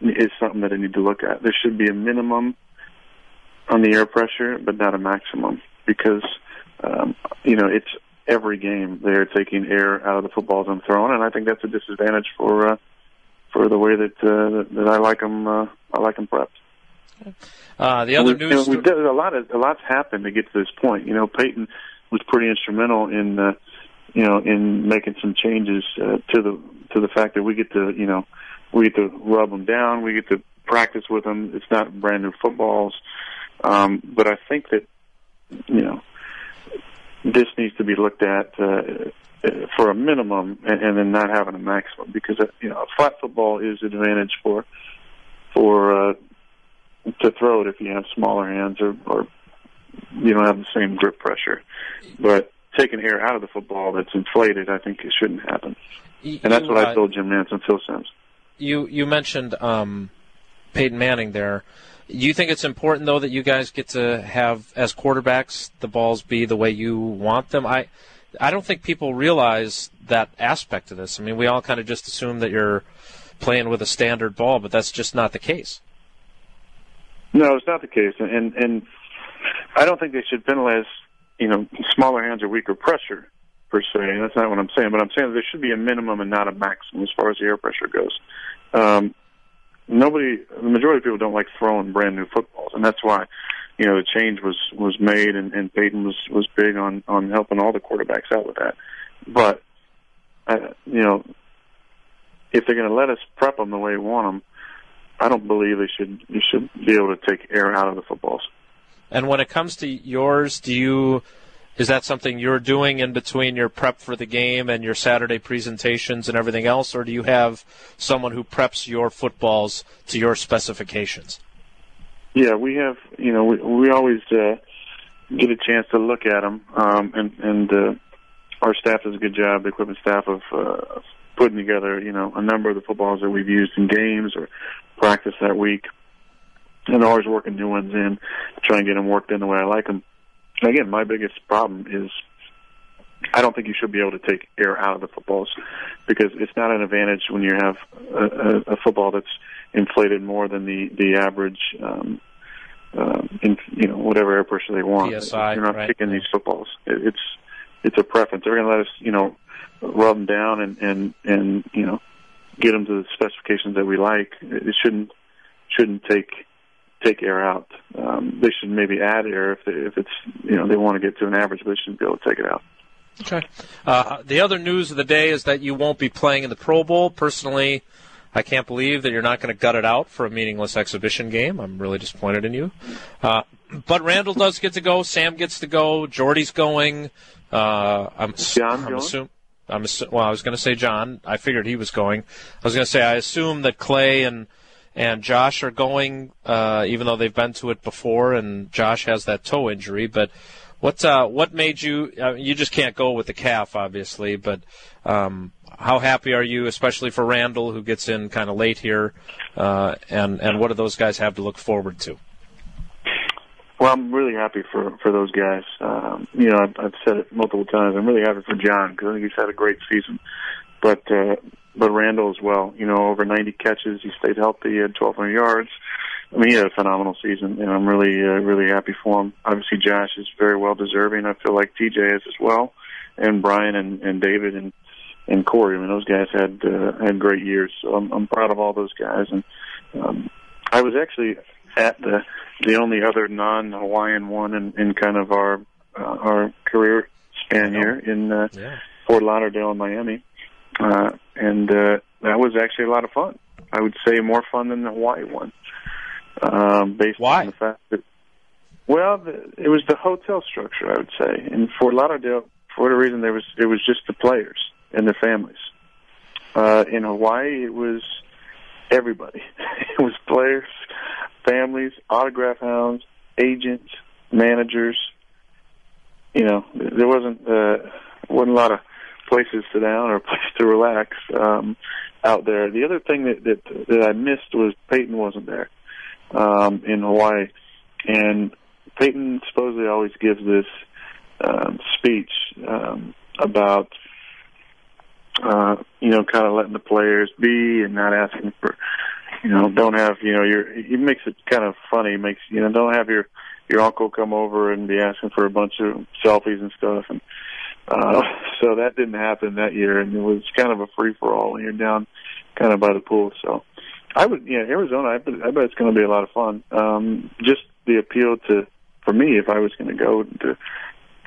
[0.00, 1.42] is something that I need to look at.
[1.42, 2.56] There should be a minimum
[3.70, 6.24] on the air pressure, but not a maximum, because
[6.82, 7.88] um, you know it's
[8.26, 11.64] every game they're taking air out of the footballs I'm throwing, and I think that's
[11.64, 12.76] a disadvantage for uh,
[13.52, 15.46] for the way that uh, that I like them.
[15.46, 16.48] Uh, I like them prepped.
[17.78, 18.68] Uh, the other we, news.
[18.68, 21.06] You know, did, a lot of a lot's happened to get to this point.
[21.06, 21.68] You know, Peyton
[22.10, 23.52] was pretty instrumental in uh,
[24.14, 26.60] you know in making some changes uh, to the
[26.94, 28.24] to the fact that we get to you know
[28.72, 31.52] we get to rub them down, we get to practice with them.
[31.54, 32.94] It's not brand new footballs,
[33.62, 34.86] um, but I think that
[35.66, 36.00] you know
[37.24, 39.10] this needs to be looked at uh,
[39.76, 42.86] for a minimum and, and then not having a maximum because uh, you know a
[42.96, 44.64] flat football is an advantage for
[45.54, 46.14] for uh,
[47.20, 49.26] to throw it if you have smaller hands or, or
[50.12, 51.62] you don't have the same grip pressure.
[52.18, 55.76] But taking air out of the football that's inflated, I think it shouldn't happen.
[56.22, 58.08] You, and that's what uh, I told Jim Nantz and Phil Simms.
[58.58, 60.10] You you mentioned um,
[60.72, 61.64] Peyton Manning there.
[62.08, 66.22] You think it's important though that you guys get to have as quarterbacks the balls
[66.22, 67.66] be the way you want them?
[67.66, 67.88] I
[68.40, 71.20] I don't think people realize that aspect of this.
[71.20, 72.82] I mean, we all kind of just assume that you're
[73.40, 75.80] playing with a standard ball, but that's just not the case.
[77.32, 78.82] No, it's not the case, and and
[79.76, 80.86] I don't think they should penalize
[81.38, 83.30] you know smaller hands or weaker pressure
[83.70, 84.18] per se.
[84.20, 86.48] That's not what I'm saying, but I'm saying there should be a minimum and not
[86.48, 88.18] a maximum as far as the air pressure goes.
[88.72, 89.14] Um,
[89.88, 93.24] nobody, the majority of people don't like throwing brand new footballs, and that's why
[93.78, 97.30] you know the change was was made, and, and Peyton was was big on on
[97.30, 98.76] helping all the quarterbacks out with that.
[99.26, 99.62] But
[100.46, 101.24] uh, you know,
[102.52, 104.42] if they're going to let us prep them the way we want them,
[105.20, 108.02] I don't believe they should you should be able to take air out of the
[108.02, 108.42] footballs.
[109.10, 111.22] And when it comes to yours, do you
[111.78, 115.38] is that something you're doing in between your prep for the game and your Saturday
[115.38, 117.64] presentations and everything else, or do you have
[117.96, 121.38] someone who preps your footballs to your specifications?
[122.34, 122.96] Yeah, we have.
[123.16, 124.56] You know, we, we always uh,
[125.34, 127.94] get a chance to look at them, um, and and uh,
[128.60, 131.00] our staff does a good job, the equipment staff, of uh,
[131.36, 134.48] putting together, you know, a number of the footballs that we've used in games or
[134.96, 135.84] practice that week,
[136.88, 138.18] and always working new ones in,
[138.62, 140.02] try and get them worked in the way I like them
[140.62, 142.10] again, my biggest problem is
[143.34, 145.48] I don't think you should be able to take air out of the footballs
[146.06, 147.76] because it's not an advantage when you have
[148.14, 149.26] a, a, a football that's
[149.74, 151.58] inflated more than the the average.
[151.82, 152.20] Um,
[152.96, 155.12] uh, in, you know, whatever air pressure they want.
[155.22, 155.88] PSI, You're not right.
[155.88, 156.68] picking these footballs.
[156.86, 157.20] It, it's
[157.84, 158.44] it's a preference.
[158.44, 159.36] They're going to let us, you know,
[159.82, 162.00] rub them down and and and you know,
[162.58, 164.32] get them to the specifications that we like.
[164.40, 165.10] It shouldn't
[165.68, 166.30] shouldn't take
[167.04, 167.70] take air out.
[167.96, 170.10] Um, they should maybe add air if they, if it's
[170.44, 172.28] you know they want to get to an average, but they shouldn't be able to
[172.28, 172.62] take it out.
[173.20, 173.46] Okay.
[173.86, 176.56] Uh, the other news of the day is that you won't be playing in the
[176.56, 177.10] Pro Bowl.
[177.10, 177.82] Personally,
[178.34, 181.30] I can't believe that you're not going to gut it out for a meaningless exhibition
[181.30, 181.58] game.
[181.58, 182.70] I'm really disappointed in you.
[183.22, 183.42] Uh,
[183.86, 185.02] but Randall does get to go.
[185.02, 186.06] Sam gets to go.
[186.06, 187.10] Jordy's going.
[187.52, 189.30] Uh, I'm, John I'm assuming.
[189.68, 190.24] I'm assu- well.
[190.24, 191.20] I was going to say John.
[191.24, 192.20] I figured he was going.
[192.22, 194.46] I was going to say I assume that Clay and
[194.98, 199.26] and Josh are going, uh, even though they've been to it before, and Josh has
[199.26, 200.08] that toe injury.
[200.08, 200.32] But
[200.80, 202.12] what uh, what made you?
[202.20, 204.34] Uh, you just can't go with the calf, obviously.
[204.34, 204.62] But
[205.04, 209.14] um, how happy are you, especially for Randall, who gets in kind of late here?
[209.56, 212.18] Uh, and and what do those guys have to look forward to?
[213.78, 215.62] Well, I'm really happy for for those guys.
[215.80, 217.94] Um, you know, I've, I've said it multiple times.
[217.96, 220.18] I'm really happy for John because I think he's had a great season.
[220.82, 221.36] But uh,
[221.76, 222.74] but Randall as well.
[222.76, 224.00] You know, over 90 catches.
[224.02, 224.70] He stayed healthy.
[224.70, 225.68] He had 1,200 yards.
[226.32, 229.32] I mean, he had a phenomenal season, and I'm really uh, really happy for him.
[229.44, 231.24] Obviously, Josh is very well deserving.
[231.24, 232.74] I feel like TJ is as well,
[233.16, 234.72] and Brian and and David and
[235.26, 235.76] and Corey.
[235.76, 237.72] I mean, those guys had uh, had great years.
[237.80, 239.26] So I'm, I'm proud of all those guys.
[239.30, 239.42] And
[239.94, 240.28] um,
[240.70, 241.36] I was actually
[241.78, 242.20] at the
[242.66, 245.62] the only other non-Hawaiian one in, in kind of our
[245.98, 247.08] uh, our career
[247.46, 248.76] span here in uh, Yeah.
[249.06, 250.22] Fort Lauderdale and Miami,
[250.78, 253.38] uh, and uh, that was actually a lot of fun.
[253.72, 255.52] I would say more fun than the Hawaii one,
[256.42, 257.40] um, based Why?
[257.40, 258.02] on the fact that
[258.88, 260.90] well, the, it was the hotel structure.
[260.90, 264.14] I would say in Fort Lauderdale, for whatever reason, there was it was just the
[264.14, 264.58] players
[264.92, 265.58] and their families.
[266.54, 268.02] Uh, in Hawaii, it was
[268.90, 269.42] everybody.
[269.98, 270.68] it was players,
[271.46, 273.04] families, autograph hounds,
[273.36, 273.90] agents,
[274.32, 274.98] managers.
[276.34, 277.90] You know, there wasn't uh,
[278.30, 278.80] wasn't a lot of
[279.28, 281.76] places to down or a place to relax um,
[282.24, 282.70] out there.
[282.70, 285.68] The other thing that, that that I missed was Peyton wasn't there
[286.32, 287.48] um, in Hawaii,
[288.06, 288.52] and
[288.98, 290.66] Peyton supposedly always gives this
[291.40, 292.30] um, speech
[292.66, 293.92] um, about
[295.42, 298.76] uh, you know kind of letting the players be and not asking for
[299.44, 302.60] you know don't have you know your it makes it kind of funny makes you
[302.60, 303.28] know don't have your
[303.68, 307.20] your uncle come over and be asking for a bunch of selfies and stuff and
[307.90, 308.22] uh
[308.60, 311.60] so that didn't happen that year and it was kind of a free for all
[311.60, 312.06] you're down
[312.56, 313.62] kind of by the pool so
[314.14, 316.30] I would yeah Arizona I bet, I bet it's going to be a lot of
[316.30, 318.66] fun um just the appeal to
[319.04, 320.56] for me if I was going to go to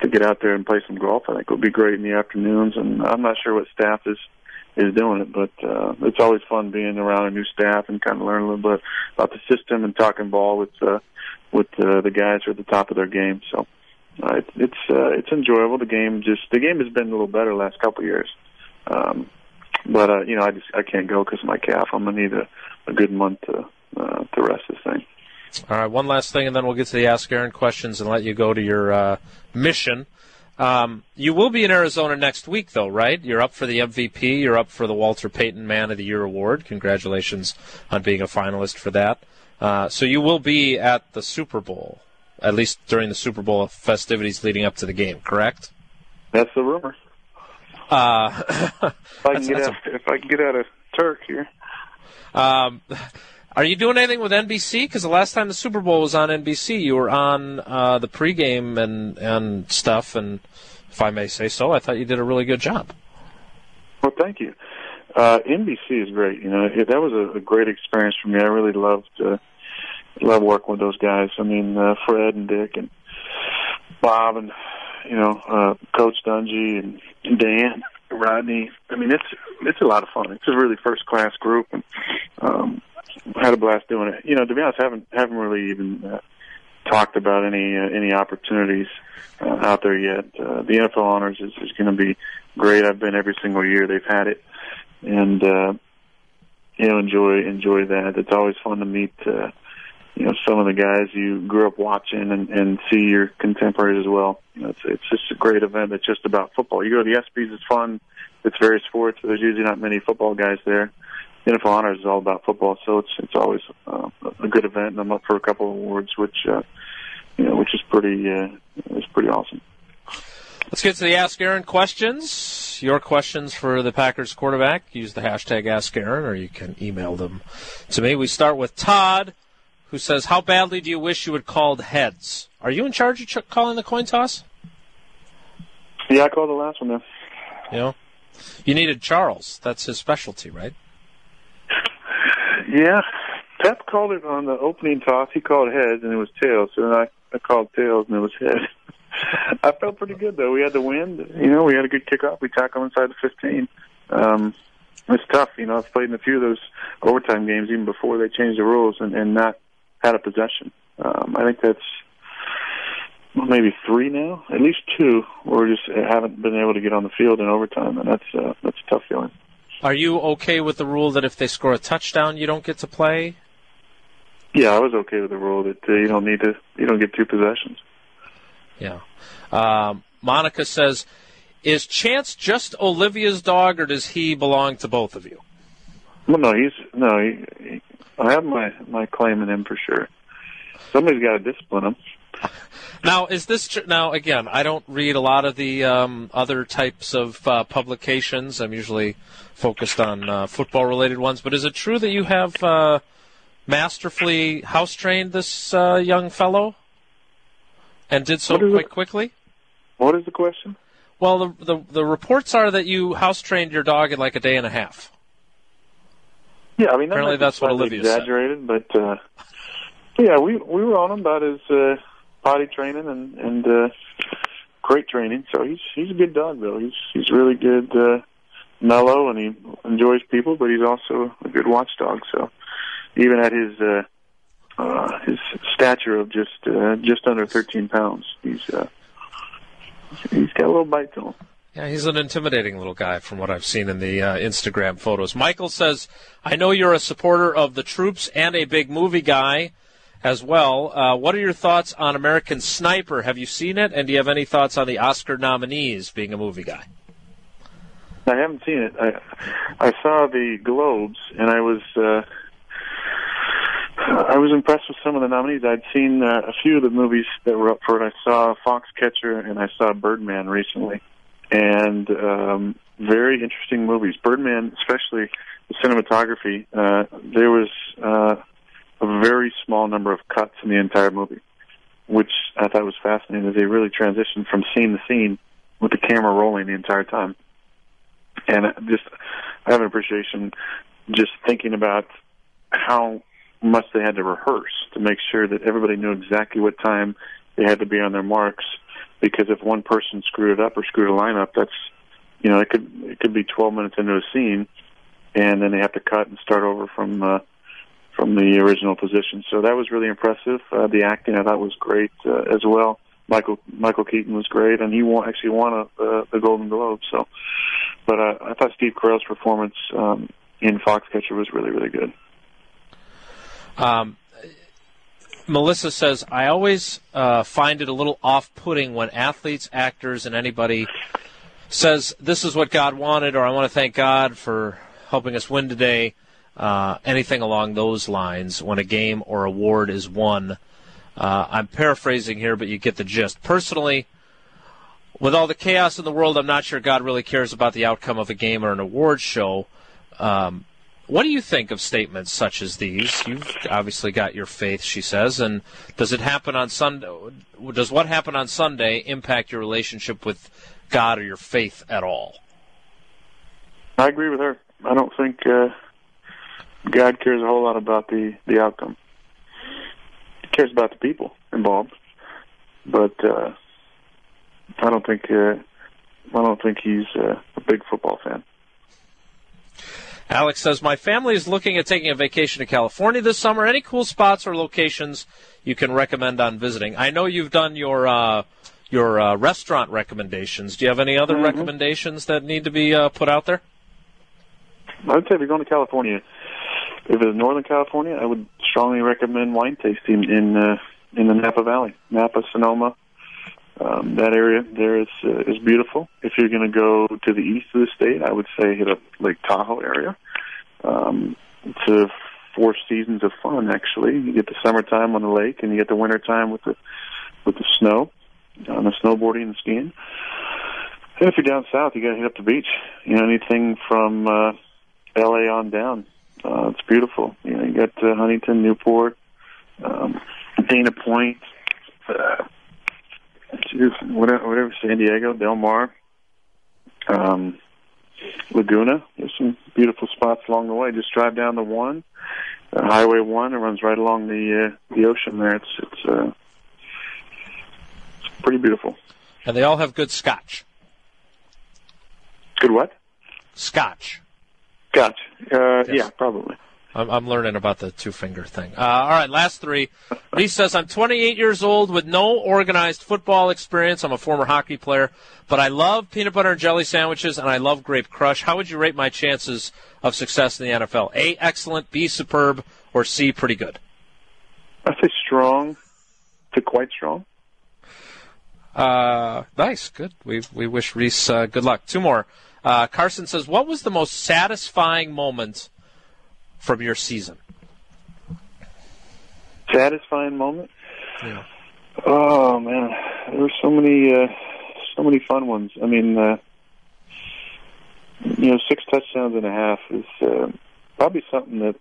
[0.02, 2.12] to get out there and play some golf I think would be great in the
[2.12, 4.18] afternoons and I'm not sure what staff is
[4.76, 5.32] is doing it.
[5.32, 8.48] But uh, it's always fun being around a new staff and kind of learn a
[8.48, 8.80] little bit
[9.14, 10.98] about the system and talking ball with uh,
[11.52, 13.40] with uh, the guys who are at the top of their game.
[13.50, 13.66] So
[14.22, 15.78] uh, it, it's uh, it's enjoyable.
[15.78, 18.28] The game just the game has been a little better last couple years.
[18.86, 19.30] Um,
[19.86, 21.88] but uh, you know, I just I can't go because of my calf.
[21.92, 22.48] I'm gonna need a,
[22.86, 25.04] a good month to uh, to rest this thing.
[25.68, 28.08] All right, one last thing, and then we'll get to the Ask Aaron questions and
[28.08, 29.16] let you go to your uh,
[29.52, 30.06] mission.
[30.58, 33.20] Um, you will be in Arizona next week, though, right?
[33.22, 34.40] You're up for the MVP.
[34.40, 36.64] You're up for the Walter Payton Man of the Year award.
[36.64, 37.54] Congratulations
[37.90, 39.22] on being a finalist for that.
[39.60, 42.00] Uh, so you will be at the Super Bowl,
[42.42, 45.70] at least during the Super Bowl festivities leading up to the game, correct?
[46.32, 46.96] That's the rumor.
[47.90, 50.66] Uh, if I can get out, a, if I can get out of
[50.98, 51.48] Turk here.
[52.34, 52.80] Um,
[53.54, 54.84] are you doing anything with NBC?
[54.84, 58.08] Because the last time the Super Bowl was on NBC, you were on uh, the
[58.08, 60.40] pregame and and stuff, and
[60.90, 61.72] if I may say so.
[61.72, 62.92] I thought you did a really good job.
[64.02, 64.54] Well, thank you.
[65.14, 66.42] Uh, NBC is great.
[66.42, 68.40] You know, it, that was a, a great experience for me.
[68.40, 69.36] I really loved uh,
[70.20, 71.30] love working with those guys.
[71.38, 72.90] I mean, uh, Fred and Dick and
[74.00, 74.52] Bob and
[75.08, 78.70] you know uh, Coach Dungy and, Dan, Rodney.
[78.90, 79.24] I mean, it's
[79.62, 80.32] it's a lot of fun.
[80.32, 81.82] It's a really first class group, and
[82.40, 82.82] um,
[83.36, 84.24] had a blast doing it.
[84.24, 86.20] You know, to be honest, I haven't haven't really even uh,
[86.90, 88.88] talked about any uh, any opportunities
[89.40, 90.24] uh, out there yet.
[90.38, 92.16] Uh, the NFL Honors is, is going to be
[92.58, 92.84] great.
[92.84, 94.42] I've been every single year they've had it,
[95.02, 95.72] and uh,
[96.76, 98.14] you know enjoy enjoy that.
[98.16, 99.50] It's always fun to meet uh,
[100.14, 104.00] you know some of the guys you grew up watching and, and see your contemporaries
[104.00, 104.40] as well.
[104.54, 105.92] You know, it's it's just a great event.
[105.92, 106.84] It's just about football.
[106.84, 108.00] You go to the ESPYS, it's fun.
[108.44, 109.18] It's various sports.
[109.22, 110.90] but There's usually not many football guys there.
[111.44, 114.10] The NFL Honors is all about football, so it's it's always uh,
[114.42, 114.88] a good event.
[114.88, 116.62] And I'm up for a couple of awards, which uh,
[117.36, 118.48] you know, which is pretty uh,
[118.96, 119.60] is pretty awesome.
[120.70, 122.78] Let's get to the Ask Aaron questions.
[122.80, 124.84] Your questions for the Packers quarterback.
[124.92, 127.42] Use the hashtag Ask Aaron, or you can email them
[127.90, 128.14] to me.
[128.14, 129.34] We start with Todd,
[129.92, 132.48] who says, "How badly do you wish you had called heads?
[132.60, 134.42] Are you in charge of ch- calling the coin toss?"
[136.10, 136.90] Yeah, I called the last one.
[136.90, 137.02] Then.
[137.70, 137.94] You know,
[138.64, 139.60] you needed Charles.
[139.62, 140.74] That's his specialty, right?
[142.68, 143.02] Yeah,
[143.62, 145.28] Pep called it on the opening toss.
[145.34, 146.70] He called heads, and it was tails.
[146.74, 148.58] So then I, I called tails, and it was head.
[149.62, 150.52] I felt pretty good though.
[150.52, 151.18] We had the wind.
[151.36, 152.40] You know, we had a good kickoff.
[152.40, 153.68] We tackled inside the 15.
[154.08, 154.54] Um,
[155.08, 155.50] it's tough.
[155.58, 156.60] You know, I've played in a few of those
[157.02, 159.58] overtime games even before they changed the rules, and, and not
[160.02, 160.72] had a possession.
[160.98, 161.80] Um, I think that's
[163.34, 167.02] well, maybe three now, at least two, we just haven't been able to get on
[167.02, 169.30] the field in overtime, and that's uh, that's a tough feeling.
[169.82, 172.78] Are you okay with the rule that if they score a touchdown, you don't get
[172.78, 173.36] to play?
[174.54, 177.00] Yeah, I was okay with the rule that uh, you don't need to, you don't
[177.00, 177.78] get two possessions.
[178.78, 179.00] Yeah.
[179.50, 181.06] Um, Monica says,
[181.64, 185.40] "Is Chance just Olivia's dog, or does he belong to both of you?"
[186.28, 187.18] Well, no, he's no.
[187.18, 187.80] He,
[188.22, 190.08] I have my my claim in him for sure.
[190.92, 191.96] Somebody's got to discipline him.
[193.04, 194.46] Now, is this tr- now again?
[194.46, 198.60] I don't read a lot of the um, other types of uh, publications.
[198.60, 199.16] I'm usually
[199.54, 201.40] focused on uh, football-related ones.
[201.40, 203.00] But is it true that you have uh,
[203.66, 206.76] masterfully house-trained this uh, young fellow,
[208.08, 208.90] and did so quite it?
[208.90, 209.32] quickly?
[209.96, 210.76] What is the question?
[211.18, 214.56] Well, the, the the reports are that you house-trained your dog in like a day
[214.56, 215.10] and a half.
[216.78, 218.18] Yeah, I mean that Apparently that's what Olivia said.
[218.18, 219.16] exaggerated, but uh,
[220.18, 221.96] yeah, we we were on him about his uh,
[222.42, 223.88] potty training and and uh,
[224.82, 225.44] great training.
[225.54, 226.78] So he's he's a good dog though.
[226.78, 228.22] He's he's really good, uh,
[228.80, 232.20] mellow, and he enjoys people, but he's also a good watchdog.
[232.32, 232.50] So
[233.16, 234.02] even at his uh,
[234.78, 235.38] uh, his
[235.74, 238.88] stature of just uh, just under 13 pounds, he's uh,
[240.30, 241.34] he's got a little bite to him.
[241.74, 245.34] Yeah, he's an intimidating little guy from what I've seen in the uh, Instagram photos.
[245.34, 246.06] Michael says,
[246.44, 249.72] I know you're a supporter of the troops and a big movie guy
[250.22, 250.92] as well.
[250.96, 253.22] Uh, what are your thoughts on American Sniper?
[253.22, 253.90] Have you seen it?
[253.94, 256.84] And do you have any thoughts on the Oscar nominees being a movie guy?
[258.26, 258.94] I haven't seen it.
[259.00, 259.20] I
[259.80, 262.22] I saw the Globes, and I was uh,
[263.98, 265.64] I was impressed with some of the nominees.
[265.64, 268.12] I'd seen uh, a few of the movies that were up for it.
[268.12, 271.00] I saw Foxcatcher and I saw Birdman recently.
[271.52, 274.14] And um, very interesting movies.
[274.24, 275.30] Birdman, especially
[275.68, 277.68] the cinematography, uh, there was
[278.02, 278.36] uh,
[279.00, 281.40] a very small number of cuts in the entire movie,
[282.06, 283.52] which I thought was fascinating.
[283.52, 285.38] They really transitioned from scene to scene
[285.80, 287.36] with the camera rolling the entire time,
[288.48, 289.02] and just
[289.66, 290.52] I have an appreciation
[291.10, 292.06] just thinking about
[292.70, 293.22] how
[293.60, 297.14] much they had to rehearse to make sure that everybody knew exactly what time
[297.56, 298.64] they had to be on their marks.
[299.22, 301.70] Because if one person screwed it up or screwed a line up, that's
[302.40, 304.68] you know it could it could be 12 minutes into a scene,
[305.34, 307.38] and then they have to cut and start over from uh,
[308.14, 309.44] from the original position.
[309.50, 310.60] So that was really impressive.
[310.70, 312.98] Uh, the acting I thought was great uh, as well.
[313.28, 317.00] Michael Michael Keaton was great, and he won, actually won a, uh, the Golden Globe.
[317.10, 317.26] So,
[318.06, 320.28] but uh, I thought Steve Carell's performance um,
[320.60, 322.12] in Foxcatcher was really really good.
[323.78, 324.16] Um,
[325.46, 330.34] Melissa says, I always uh, find it a little off putting when athletes, actors, and
[330.34, 330.86] anybody
[331.68, 334.78] says, This is what God wanted, or I want to thank God for
[335.08, 336.14] helping us win today.
[336.56, 340.58] Uh, anything along those lines when a game or award is won.
[341.16, 343.42] Uh, I'm paraphrasing here, but you get the gist.
[343.42, 344.06] Personally,
[345.18, 347.86] with all the chaos in the world, I'm not sure God really cares about the
[347.86, 349.66] outcome of a game or an award show.
[350.18, 350.66] Um,
[351.06, 353.26] what do you think of statements such as these?
[353.26, 355.62] You've obviously got your faith, she says, and
[355.96, 357.08] does it happen on Sunday?
[357.72, 360.50] Does what happened on Sunday impact your relationship with
[360.90, 362.36] God or your faith at all?
[363.98, 364.58] I agree with her.
[364.84, 365.68] I don't think uh,
[366.90, 368.96] God cares a whole lot about the the outcome.
[370.42, 371.92] He cares about the people involved,
[372.86, 373.52] but uh,
[374.78, 375.54] I don't think uh,
[376.34, 378.42] I don't think he's uh, a big football fan.
[380.32, 383.66] Alex says, My family is looking at taking a vacation to California this summer.
[383.66, 385.26] Any cool spots or locations
[385.62, 386.96] you can recommend on visiting?
[386.96, 388.44] I know you've done your uh,
[388.88, 390.76] your uh, restaurant recommendations.
[390.76, 391.44] Do you have any other mm-hmm.
[391.44, 393.60] recommendations that need to be uh, put out there?
[395.06, 396.22] I'd say if you're going to California,
[397.06, 400.78] if it's Northern California, I would strongly recommend wine tasting in uh,
[401.14, 402.96] in the Napa Valley, Napa, Sonoma.
[403.80, 406.08] Um, that area there is uh, is beautiful.
[406.22, 408.88] If you're going to go to the east of the state, I would say hit
[408.88, 410.16] up Lake Tahoe area.
[410.84, 412.10] Um, it's a
[412.54, 413.70] four seasons of fun.
[413.70, 416.76] Actually, you get the summertime on the lake, and you get the wintertime with the
[417.44, 418.10] with the snow,
[418.68, 419.92] on the snowboarding and skiing.
[421.20, 422.66] And if you're down south, you got to hit up the beach.
[423.04, 424.52] You know, anything from uh,
[425.16, 425.48] L.A.
[425.48, 426.06] on down.
[426.44, 427.36] Uh, it's beautiful.
[427.44, 429.16] You know, you got uh, Huntington, Newport,
[429.84, 430.20] um,
[430.68, 431.38] Dana Point,
[432.08, 432.44] uh,
[434.08, 435.94] whatever, whatever, San Diego, Del Mar.
[437.08, 437.58] Um,
[438.52, 439.04] Laguna.
[439.18, 440.92] There's some beautiful spots along the way.
[440.92, 442.04] Just drive down the one,
[442.72, 443.54] uh, Highway One.
[443.54, 445.56] It runs right along the uh, the ocean there.
[445.56, 446.32] It's it's uh,
[448.20, 448.96] it's pretty beautiful.
[449.44, 450.64] And they all have good scotch.
[452.60, 452.92] Good what?
[453.54, 454.20] Scotch.
[454.92, 455.18] Scotch.
[455.50, 455.88] Uh, yes.
[455.88, 456.56] Yeah, probably.
[456.94, 458.72] I'm, I'm learning about the two finger thing.
[458.76, 459.88] Uh, all right, last three.
[460.36, 464.04] He says, I'm 28 years old with no organized football experience.
[464.04, 465.10] I'm a former hockey player,
[465.48, 468.42] but I love peanut butter and jelly sandwiches and I love grape crush.
[468.42, 471.14] How would you rate my chances of success in the NFL?
[471.14, 473.78] A, excellent, B, superb, or C, pretty good?
[474.84, 475.76] I say strong
[476.54, 477.24] to quite strong.
[478.74, 480.14] Uh, nice, good.
[480.24, 481.84] We we wish Reese uh, good luck.
[481.86, 482.26] Two more.
[482.64, 485.68] Uh, Carson says, "What was the most satisfying moment
[486.62, 487.36] from your season?
[489.72, 490.70] Satisfying moment.
[491.24, 491.44] Yeah.
[492.06, 492.90] Oh man,
[493.30, 494.28] there were so many, uh,
[494.96, 495.72] so many fun ones.
[495.82, 496.36] I mean, uh,
[498.38, 500.52] you know, six touchdowns and a half is uh,
[500.96, 501.74] probably something that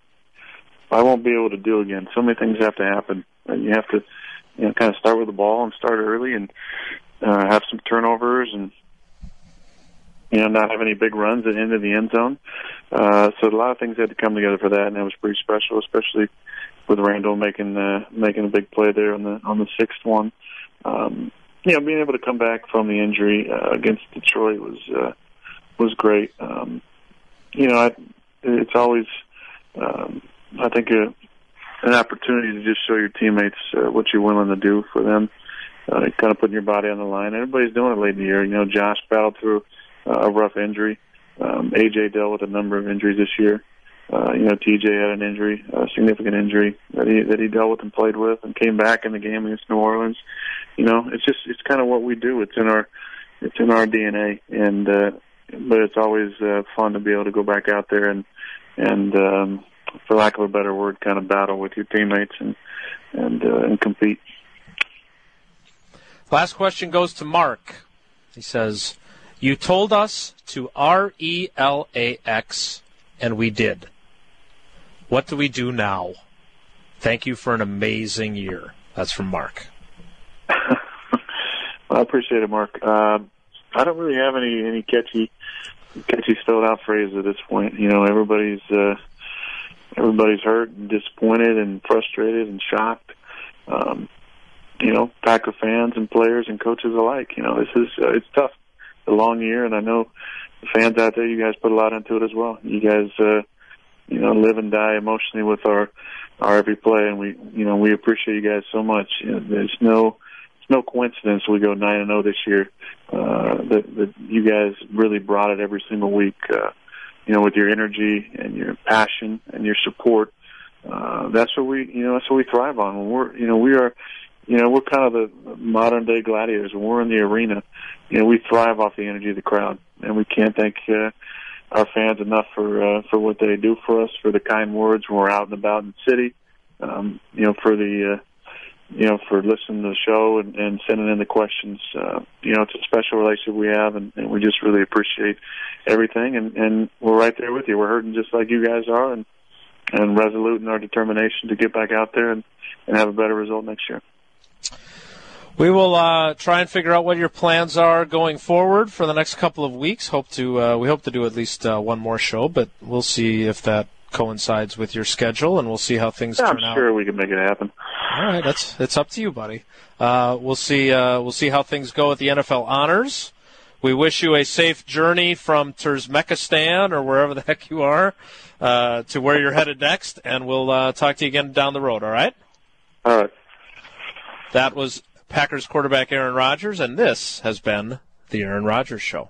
[0.89, 2.07] I won't be able to do again.
[2.15, 4.03] So many things have to happen, you have to,
[4.57, 6.51] you know, kind of start with the ball and start early and
[7.21, 8.71] uh, have some turnovers and
[10.31, 12.37] you know, not have any big runs end of the end zone.
[12.91, 15.13] Uh, so a lot of things had to come together for that, and that was
[15.19, 16.27] pretty special, especially
[16.87, 20.31] with Randall making uh, making a big play there on the on the sixth one.
[20.85, 21.31] Um,
[21.63, 25.11] you know, being able to come back from the injury uh, against Detroit was uh,
[25.77, 26.33] was great.
[26.39, 26.81] Um,
[27.53, 27.95] you know, I,
[28.43, 29.05] it's always
[29.75, 30.21] um,
[30.59, 31.13] I think a,
[31.83, 35.29] an opportunity to just show your teammates uh, what you're willing to do for them.
[35.91, 37.33] Uh, kind of putting your body on the line.
[37.33, 38.43] Everybody's doing it late in the year.
[38.43, 39.63] You know, Josh battled through
[40.05, 40.99] uh, a rough injury.
[41.39, 43.63] Um, AJ dealt with a number of injuries this year.
[44.11, 47.71] Uh, you know, TJ had an injury, a significant injury that he that he dealt
[47.71, 50.17] with and played with, and came back in the game against New Orleans.
[50.75, 52.41] You know, it's just it's kind of what we do.
[52.41, 52.89] It's in our
[53.39, 55.11] it's in our DNA, and uh,
[55.51, 58.25] but it's always uh, fun to be able to go back out there and
[58.75, 59.63] and um,
[60.07, 62.55] for lack of a better word, kind of battle with your teammates and
[63.13, 64.19] and uh, and compete.
[66.29, 67.75] Last question goes to Mark.
[68.33, 68.97] He says,
[69.41, 72.83] You told us to R E L A X,
[73.19, 73.89] and we did.
[75.09, 76.13] What do we do now?
[76.99, 78.75] Thank you for an amazing year.
[78.93, 79.65] That's from Mark.
[80.47, 80.77] well,
[81.89, 82.77] I appreciate it, Mark.
[82.83, 83.17] Uh,
[83.73, 85.31] I don't really have any any catchy
[86.07, 87.79] catchy spelled out phrase at this point.
[87.79, 88.93] You know, everybody's uh,
[89.97, 93.11] everybody's hurt and disappointed and frustrated and shocked.
[93.67, 94.07] Um,
[94.79, 97.33] you know, Packer fans and players and coaches alike.
[97.37, 98.51] You know, this is uh, it's tough,
[99.07, 100.07] a long year, and I know
[100.61, 101.25] the fans out there.
[101.25, 102.57] You guys put a lot into it as well.
[102.63, 103.41] You guys, uh,
[104.07, 105.89] you know, live and die emotionally with our
[106.39, 109.09] our every play, and we, you know, we appreciate you guys so much.
[109.23, 110.17] You know, there's no
[110.59, 112.69] it's no coincidence we go nine and zero this year.
[113.11, 116.37] Uh, that that you guys really brought it every single week.
[116.49, 116.71] Uh,
[117.25, 120.33] you know, with your energy and your passion and your support.
[120.89, 122.97] Uh, that's what we, you know, that's what we thrive on.
[122.97, 123.93] When we're, you know, we are,
[124.47, 126.73] you know, we're kind of the modern day gladiators.
[126.73, 127.63] We're in the arena,
[128.11, 131.11] you know, we thrive off the energy of the crowd, and we can't thank uh,
[131.71, 135.05] our fans enough for uh, for what they do for us, for the kind words
[135.07, 136.33] when we're out and about in the city,
[136.81, 138.23] um, you know, for the uh,
[138.93, 141.79] you know, for listening to the show and, and sending in the questions.
[141.95, 145.37] Uh, you know, it's a special relationship we have, and, and we just really appreciate
[145.87, 146.35] everything.
[146.35, 147.77] And, and we're right there with you.
[147.77, 149.25] We're hurting just like you guys are, and
[149.93, 152.43] and resolute in our determination to get back out there and,
[152.87, 154.01] and have a better result next year.
[155.57, 159.13] We will uh, try and figure out what your plans are going forward for the
[159.13, 160.07] next couple of weeks.
[160.07, 163.01] Hope to uh, we hope to do at least uh, one more show, but we'll
[163.01, 166.63] see if that coincides with your schedule, and we'll see how things yeah, turn I'm
[166.63, 166.75] out.
[166.75, 167.71] sure we can make it happen.
[168.13, 169.63] All right, that's it's up to you, buddy.
[169.99, 170.91] Uh, we'll see.
[170.91, 173.31] Uh, we'll see how things go at the NFL honors.
[173.81, 178.13] We wish you a safe journey from Turkmenistan or wherever the heck you are
[178.59, 181.81] uh, to where you're headed next, and we'll uh, talk to you again down the
[181.81, 182.03] road.
[182.03, 182.35] All right.
[183.03, 183.31] All right.
[184.53, 185.01] That was
[185.31, 187.99] Packers quarterback Aaron Rodgers, and this has been
[188.31, 189.29] the Aaron Rodgers Show.